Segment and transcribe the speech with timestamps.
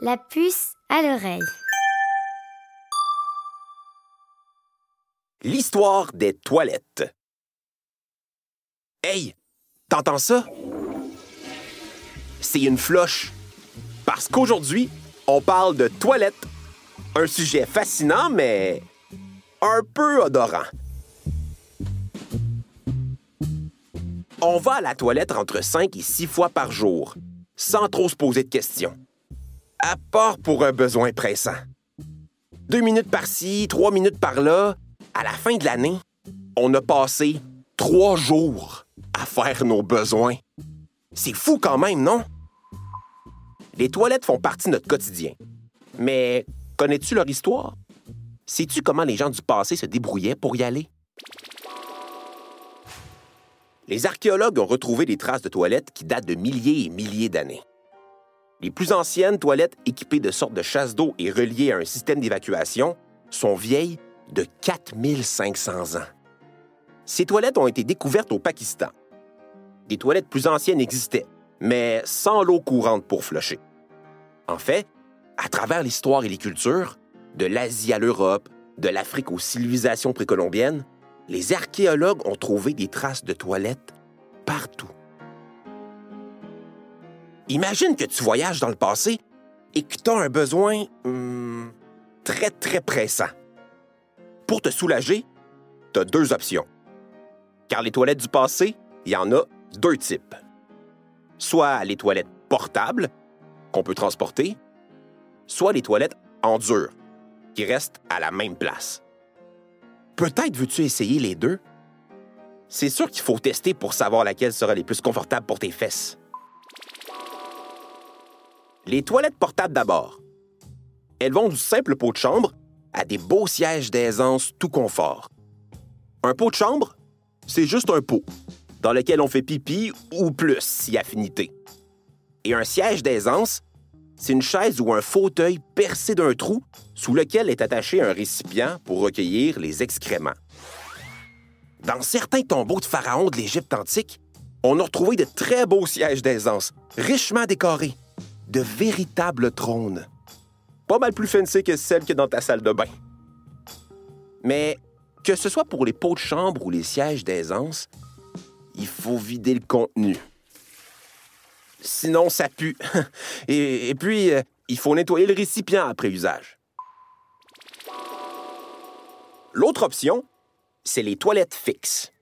[0.00, 1.42] La puce à l'oreille.
[5.42, 7.14] L'histoire des toilettes.
[9.04, 9.34] Hey,
[9.88, 10.44] t'entends ça?
[12.40, 13.32] C'est une floche.
[14.04, 14.90] Parce qu'aujourd'hui,
[15.26, 16.46] on parle de toilettes.
[17.14, 18.82] Un sujet fascinant, mais
[19.60, 20.64] un peu odorant.
[24.40, 27.14] On va à la toilette entre 5 et 6 fois par jour,
[27.54, 28.96] sans trop se poser de questions.
[29.84, 31.56] À part pour un besoin pressant.
[32.68, 34.76] Deux minutes par-ci, trois minutes par-là,
[35.12, 35.98] à la fin de l'année,
[36.56, 37.40] on a passé
[37.76, 40.36] trois jours à faire nos besoins.
[41.12, 42.22] C'est fou quand même, non?
[43.76, 45.32] Les toilettes font partie de notre quotidien.
[45.98, 46.46] Mais
[46.76, 47.74] connais-tu leur histoire?
[48.46, 50.88] Sais-tu comment les gens du passé se débrouillaient pour y aller?
[53.88, 57.62] Les archéologues ont retrouvé des traces de toilettes qui datent de milliers et milliers d'années.
[58.62, 62.20] Les plus anciennes toilettes équipées de sortes de chasses d'eau et reliées à un système
[62.20, 62.96] d'évacuation
[63.28, 63.98] sont vieilles
[64.30, 66.06] de 4500 ans.
[67.04, 68.86] Ces toilettes ont été découvertes au Pakistan.
[69.88, 71.26] Des toilettes plus anciennes existaient,
[71.58, 73.58] mais sans l'eau courante pour flusher.
[74.46, 74.86] En fait,
[75.36, 76.98] à travers l'histoire et les cultures,
[77.34, 78.48] de l'Asie à l'Europe,
[78.78, 80.84] de l'Afrique aux civilisations précolombiennes,
[81.28, 83.92] les archéologues ont trouvé des traces de toilettes
[84.46, 84.91] partout.
[87.52, 89.20] Imagine que tu voyages dans le passé
[89.74, 91.68] et que tu as un besoin hmm,
[92.24, 93.28] très, très pressant.
[94.46, 95.26] Pour te soulager,
[95.92, 96.64] tu as deux options.
[97.68, 99.42] Car les toilettes du passé, il y en a
[99.78, 100.34] deux types.
[101.36, 103.10] Soit les toilettes portables,
[103.70, 104.56] qu'on peut transporter,
[105.46, 106.88] soit les toilettes en dur,
[107.54, 109.02] qui restent à la même place.
[110.16, 111.58] Peut-être veux-tu essayer les deux?
[112.68, 116.16] C'est sûr qu'il faut tester pour savoir laquelle sera les plus confortable pour tes fesses.
[118.86, 120.20] Les toilettes portables d'abord.
[121.20, 122.52] Elles vont du simple pot de chambre
[122.92, 125.28] à des beaux sièges d'aisance tout confort.
[126.24, 126.96] Un pot de chambre,
[127.46, 128.24] c'est juste un pot
[128.80, 131.52] dans lequel on fait pipi ou plus si affinité.
[132.42, 133.60] Et un siège d'aisance,
[134.16, 136.64] c'est une chaise ou un fauteuil percé d'un trou
[136.96, 140.34] sous lequel est attaché un récipient pour recueillir les excréments.
[141.84, 144.20] Dans certains tombeaux de pharaons de l'Égypte antique,
[144.64, 147.94] on a retrouvé de très beaux sièges d'aisance, richement décorés,
[148.52, 150.06] de véritables trônes.
[150.86, 152.84] Pas mal plus fancy que celles que dans ta salle de bain.
[154.44, 154.78] Mais
[155.24, 157.88] que ce soit pour les pots de chambre ou les sièges d'aisance,
[158.74, 160.16] il faut vider le contenu.
[161.80, 162.76] Sinon, ça pue.
[163.48, 166.58] Et, puis, euh, il faut nettoyer le récipient après usage.
[169.54, 170.24] L'autre option,
[170.84, 172.12] c'est les toilettes fixes.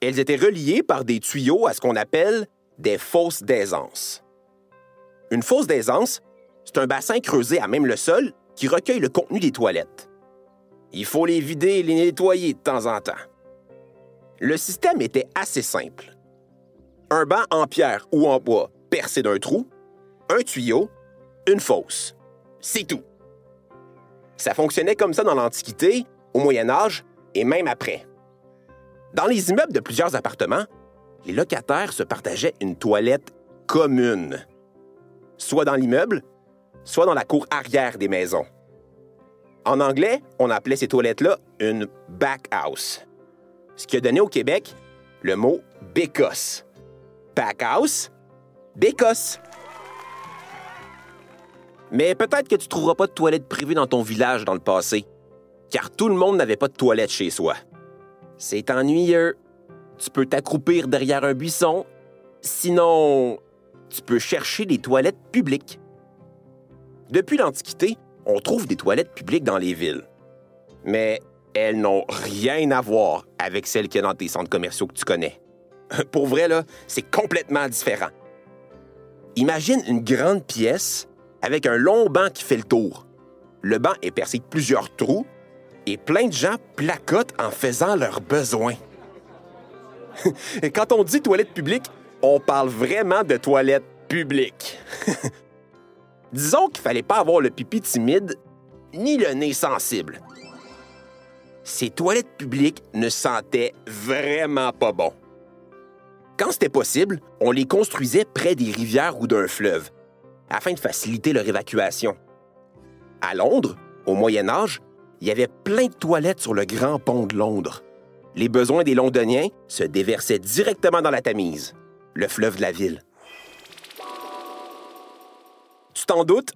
[0.00, 2.46] Elles étaient reliées par des tuyaux à ce qu'on appelle
[2.78, 4.21] des fosses d'aisance.
[5.32, 6.20] Une fosse d'aisance,
[6.62, 10.10] c'est un bassin creusé à même le sol qui recueille le contenu des toilettes.
[10.92, 13.12] Il faut les vider et les nettoyer de temps en temps.
[14.40, 16.14] Le système était assez simple.
[17.08, 19.66] Un banc en pierre ou en bois percé d'un trou,
[20.28, 20.90] un tuyau,
[21.48, 22.14] une fosse.
[22.60, 23.02] C'est tout.
[24.36, 26.04] Ça fonctionnait comme ça dans l'Antiquité,
[26.34, 28.06] au Moyen Âge et même après.
[29.14, 30.66] Dans les immeubles de plusieurs appartements,
[31.24, 33.32] les locataires se partageaient une toilette
[33.66, 34.44] commune,
[35.42, 36.22] soit dans l'immeuble,
[36.84, 38.46] soit dans la cour arrière des maisons.
[39.64, 43.06] En anglais, on appelait ces toilettes-là une back house,
[43.76, 44.74] ce qui a donné au Québec
[45.22, 45.60] le mot
[45.94, 46.64] bécosse.
[47.36, 48.10] Back house,
[48.76, 49.40] bécosse.
[51.90, 55.04] Mais peut-être que tu trouveras pas de toilette privée dans ton village dans le passé,
[55.70, 57.54] car tout le monde n'avait pas de toilette chez soi.
[58.38, 59.36] C'est ennuyeux.
[59.98, 61.86] Tu peux t'accroupir derrière un buisson.
[62.40, 63.38] Sinon,
[63.92, 65.78] tu peux chercher des toilettes publiques.
[67.10, 70.08] Depuis l'Antiquité, on trouve des toilettes publiques dans les villes.
[70.84, 71.20] Mais
[71.54, 74.94] elles n'ont rien à voir avec celles qu'il y a dans tes centres commerciaux que
[74.94, 75.40] tu connais.
[76.10, 78.08] Pour vrai, là, c'est complètement différent.
[79.36, 81.08] Imagine une grande pièce
[81.42, 83.06] avec un long banc qui fait le tour.
[83.60, 85.26] Le banc est percé de plusieurs trous
[85.86, 88.74] et plein de gens placotent en faisant leurs besoins.
[90.74, 91.84] quand on dit toilette publique,
[92.22, 94.78] on parle vraiment de toilette publique.
[96.32, 98.38] Disons qu'il fallait pas avoir le pipi timide
[98.94, 100.20] ni le nez sensible.
[101.64, 105.12] Ces toilettes publiques ne sentaient vraiment pas bon.
[106.38, 109.90] Quand c'était possible, on les construisait près des rivières ou d'un fleuve,
[110.50, 112.16] afin de faciliter leur évacuation.
[113.20, 113.76] À Londres,
[114.06, 114.80] au Moyen Âge,
[115.20, 117.82] il y avait plein de toilettes sur le grand pont de Londres.
[118.34, 121.74] Les besoins des Londoniens se déversaient directement dans la Tamise,
[122.14, 123.02] le fleuve de la ville.
[125.94, 126.52] Tu t'en doutes,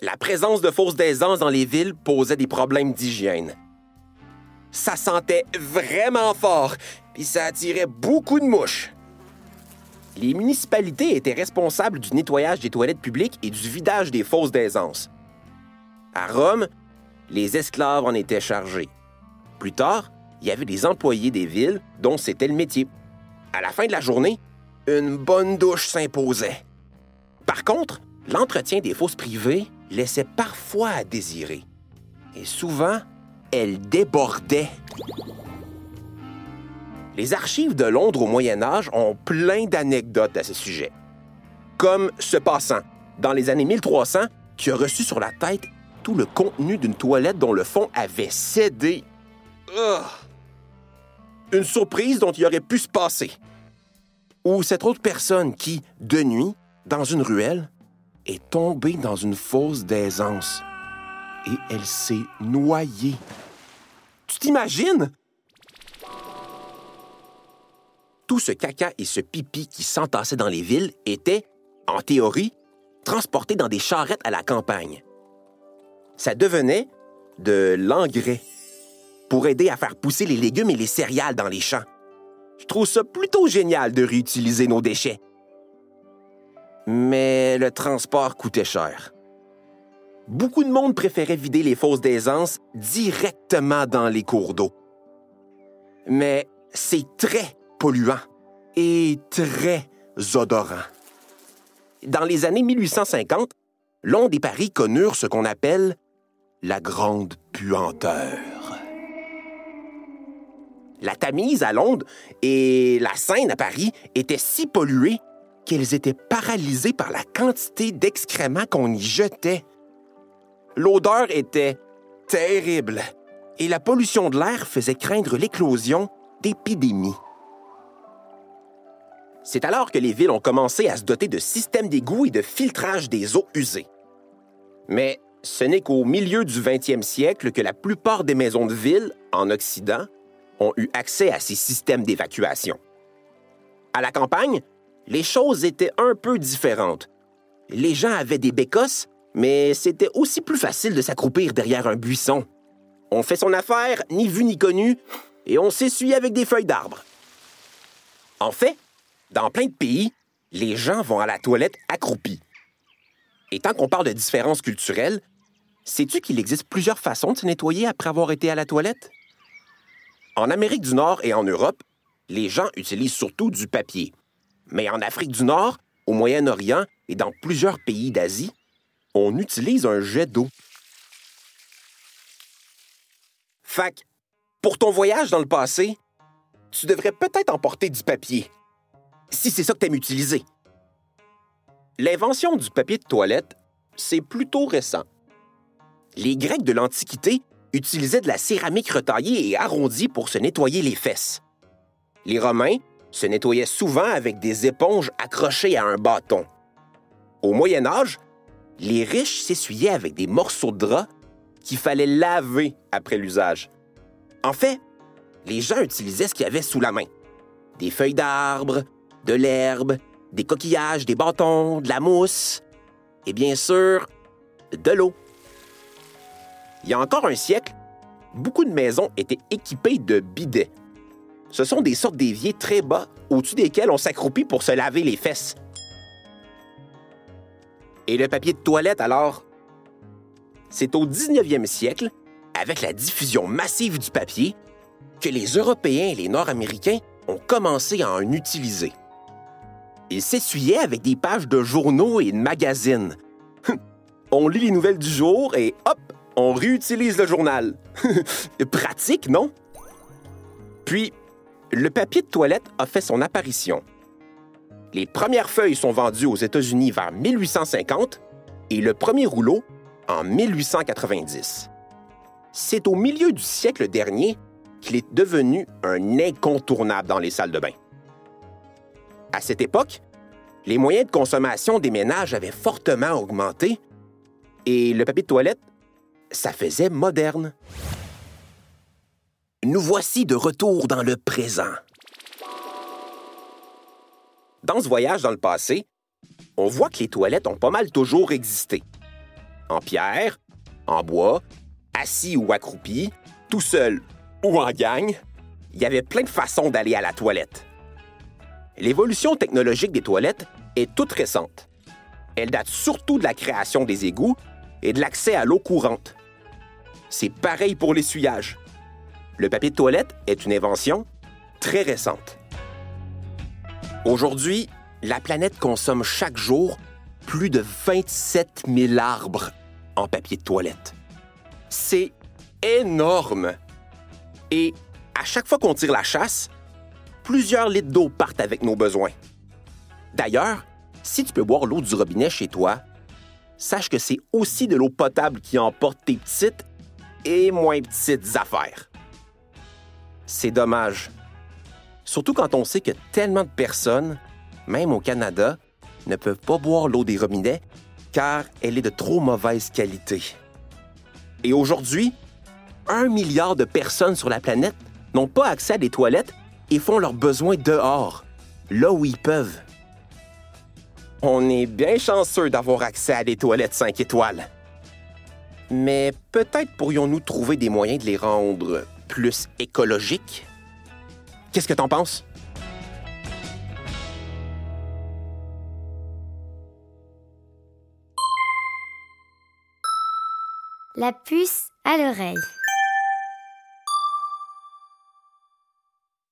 [0.00, 3.54] la présence de fausses d'aisance dans les villes posait des problèmes d'hygiène.
[4.70, 6.76] Ça sentait vraiment fort,
[7.14, 8.92] puis ça attirait beaucoup de mouches.
[10.18, 15.10] Les municipalités étaient responsables du nettoyage des toilettes publiques et du vidage des fosses d'aisance.
[16.14, 16.68] À Rome,
[17.28, 18.88] les esclaves en étaient chargés.
[19.58, 20.10] Plus tard,
[20.40, 22.86] il y avait des employés des villes dont c'était le métier.
[23.52, 24.38] À la fin de la journée,
[24.86, 26.64] une bonne douche s'imposait.
[27.44, 31.62] Par contre, l'entretien des fosses privées laissait parfois à désirer.
[32.34, 32.98] Et souvent,
[33.50, 34.68] elle débordait.
[37.16, 40.92] Les archives de Londres au Moyen Âge ont plein d'anecdotes à ce sujet.
[41.78, 42.80] Comme ce passant,
[43.18, 44.20] dans les années 1300,
[44.56, 45.64] qui a reçu sur la tête
[46.02, 49.02] tout le contenu d'une toilette dont le fond avait cédé.
[51.52, 53.32] Une surprise dont il aurait pu se passer.
[54.46, 56.54] Ou cette autre personne qui, de nuit,
[56.86, 57.68] dans une ruelle,
[58.26, 60.62] est tombée dans une fosse d'aisance
[61.48, 63.16] et elle s'est noyée.
[64.28, 65.10] Tu t'imagines?
[68.28, 71.44] Tout ce caca et ce pipi qui s'entassait dans les villes était,
[71.88, 72.52] en théorie,
[73.04, 75.02] transporté dans des charrettes à la campagne.
[76.16, 76.86] Ça devenait
[77.40, 78.40] de l'engrais
[79.28, 81.82] pour aider à faire pousser les légumes et les céréales dans les champs.
[82.58, 85.20] Je trouve ça plutôt génial de réutiliser nos déchets.
[86.86, 89.12] Mais le transport coûtait cher.
[90.28, 94.72] Beaucoup de monde préférait vider les fosses d'aisance directement dans les cours d'eau.
[96.06, 98.18] Mais c'est très polluant
[98.76, 99.88] et très
[100.34, 100.84] odorant.
[102.06, 103.50] Dans les années 1850,
[104.02, 105.96] Londres et Paris connurent ce qu'on appelle
[106.62, 108.55] la grande puanteur.
[111.02, 112.06] La Tamise à Londres
[112.42, 115.18] et la Seine à Paris étaient si polluées
[115.64, 119.64] qu'elles étaient paralysées par la quantité d'excréments qu'on y jetait.
[120.76, 121.76] L'odeur était
[122.28, 123.02] terrible
[123.58, 126.08] et la pollution de l'air faisait craindre l'éclosion
[126.42, 127.14] d'épidémies.
[129.42, 132.42] C'est alors que les villes ont commencé à se doter de systèmes d'égouts et de
[132.42, 133.86] filtrage des eaux usées.
[134.88, 139.12] Mais ce n'est qu'au milieu du 20e siècle que la plupart des maisons de ville,
[139.32, 140.06] en Occident,
[140.60, 142.78] ont eu accès à ces systèmes d'évacuation.
[143.92, 144.60] À la campagne,
[145.06, 147.08] les choses étaient un peu différentes.
[147.68, 152.46] Les gens avaient des bécosses, mais c'était aussi plus facile de s'accroupir derrière un buisson.
[153.10, 154.98] On fait son affaire, ni vu ni connu,
[155.46, 157.04] et on s'essuie avec des feuilles d'arbre.
[158.40, 158.76] En fait,
[159.30, 160.12] dans plein de pays,
[160.52, 162.40] les gens vont à la toilette accroupis.
[163.52, 165.20] Et tant qu'on parle de différences culturelles,
[165.84, 169.10] sais-tu qu'il existe plusieurs façons de se nettoyer après avoir été à la toilette?
[170.36, 171.82] En Amérique du Nord et en Europe,
[172.28, 174.12] les gens utilisent surtout du papier.
[174.66, 178.52] Mais en Afrique du Nord, au Moyen-Orient et dans plusieurs pays d'Asie,
[179.14, 180.48] on utilise un jet d'eau.
[183.62, 184.02] Fac,
[184.60, 185.96] pour ton voyage dans le passé,
[186.70, 188.50] tu devrais peut-être emporter du papier,
[189.30, 190.44] si c'est ça que tu aimes utiliser.
[191.98, 193.56] L'invention du papier de toilette,
[193.96, 195.04] c'est plutôt récent.
[196.16, 197.40] Les Grecs de l'Antiquité
[197.76, 201.42] utilisaient de la céramique retaillée et arrondie pour se nettoyer les fesses.
[202.24, 202.76] Les Romains
[203.10, 206.44] se nettoyaient souvent avec des éponges accrochées à un bâton.
[207.42, 208.18] Au Moyen Âge,
[208.78, 211.06] les riches s'essuyaient avec des morceaux de drap
[211.62, 213.70] qu'il fallait laver après l'usage.
[214.44, 214.80] En fait,
[215.46, 217.04] les gens utilisaient ce qu'il y avait sous la main.
[217.78, 218.82] Des feuilles d'arbres,
[219.24, 219.98] de l'herbe,
[220.32, 222.62] des coquillages, des bâtons, de la mousse
[223.26, 224.06] et bien sûr,
[224.72, 225.12] de l'eau.
[226.86, 227.74] Il y a encore un siècle,
[228.32, 230.70] beaucoup de maisons étaient équipées de bidets.
[231.50, 235.16] Ce sont des sortes d'éviers très bas au-dessus desquels on s'accroupit pour se laver les
[235.16, 235.56] fesses.
[238.06, 239.44] Et le papier de toilette, alors?
[240.70, 242.10] C'est au 19e siècle,
[242.54, 244.54] avec la diffusion massive du papier,
[245.20, 248.92] que les Européens et les Nord-Américains ont commencé à en utiliser.
[250.10, 253.16] Ils s'essuyaient avec des pages de journaux et de magazines.
[254.30, 256.05] on lit les nouvelles du jour et hop,
[256.36, 257.74] on réutilise le journal.
[258.70, 259.50] Pratique, non?
[260.84, 261.12] Puis,
[261.72, 263.82] le papier de toilette a fait son apparition.
[264.92, 268.20] Les premières feuilles sont vendues aux États-Unis vers 1850
[268.70, 269.64] et le premier rouleau
[270.08, 271.70] en 1890.
[272.52, 274.38] C'est au milieu du siècle dernier
[274.80, 277.72] qu'il est devenu un incontournable dans les salles de bain.
[279.32, 280.00] À cette époque,
[280.64, 283.80] les moyens de consommation des ménages avaient fortement augmenté
[284.64, 285.60] et le papier de toilette
[286.30, 287.52] ça faisait moderne.
[289.64, 291.72] Nous voici de retour dans le présent.
[294.62, 295.86] Dans ce voyage dans le passé,
[296.56, 298.82] on voit que les toilettes ont pas mal toujours existé.
[299.68, 300.38] en pierre,
[300.86, 301.42] en bois,
[301.94, 303.10] assis ou accroupi,
[303.48, 304.00] tout seul
[304.44, 305.12] ou en gang,
[305.72, 307.66] il y avait plein de façons d'aller à la toilette.
[308.78, 311.68] L'évolution technologique des toilettes est toute récente.
[312.36, 314.36] Elle date surtout de la création des égouts
[314.86, 316.14] et de l'accès à l'eau courante.
[317.10, 318.56] C'est pareil pour l'essuyage.
[319.36, 321.06] Le papier de toilette est une invention
[321.58, 322.38] très récente.
[324.04, 324.68] Aujourd'hui,
[325.02, 326.78] la planète consomme chaque jour
[327.26, 329.50] plus de 27 000 arbres
[329.96, 330.94] en papier de toilette.
[331.68, 332.12] C'est
[332.62, 333.54] énorme.
[334.52, 334.72] Et
[335.20, 336.48] à chaque fois qu'on tire la chasse,
[337.24, 339.10] plusieurs litres d'eau partent avec nos besoins.
[340.14, 340.64] D'ailleurs,
[341.02, 342.82] si tu peux boire l'eau du robinet chez toi,
[343.58, 346.64] sache que c'est aussi de l'eau potable qui emporte tes petites
[347.24, 348.90] et moins petites affaires.
[350.26, 351.10] C'est dommage.
[352.04, 354.18] Surtout quand on sait que tellement de personnes,
[354.66, 355.58] même au Canada,
[356.06, 357.60] ne peuvent pas boire l'eau des robinets
[358.12, 360.22] car elle est de trop mauvaise qualité.
[361.44, 362.12] Et aujourd'hui,
[362.88, 364.74] un milliard de personnes sur la planète
[365.14, 366.32] n'ont pas accès à des toilettes
[366.70, 368.24] et font leurs besoins dehors,
[368.70, 369.60] là où ils peuvent.
[371.22, 374.48] On est bien chanceux d'avoir accès à des toilettes 5 étoiles.
[375.70, 380.46] Mais peut-être pourrions-nous trouver des moyens de les rendre plus écologiques?
[381.52, 382.24] Qu'est-ce que t'en penses?
[390.96, 392.36] La puce à l'oreille.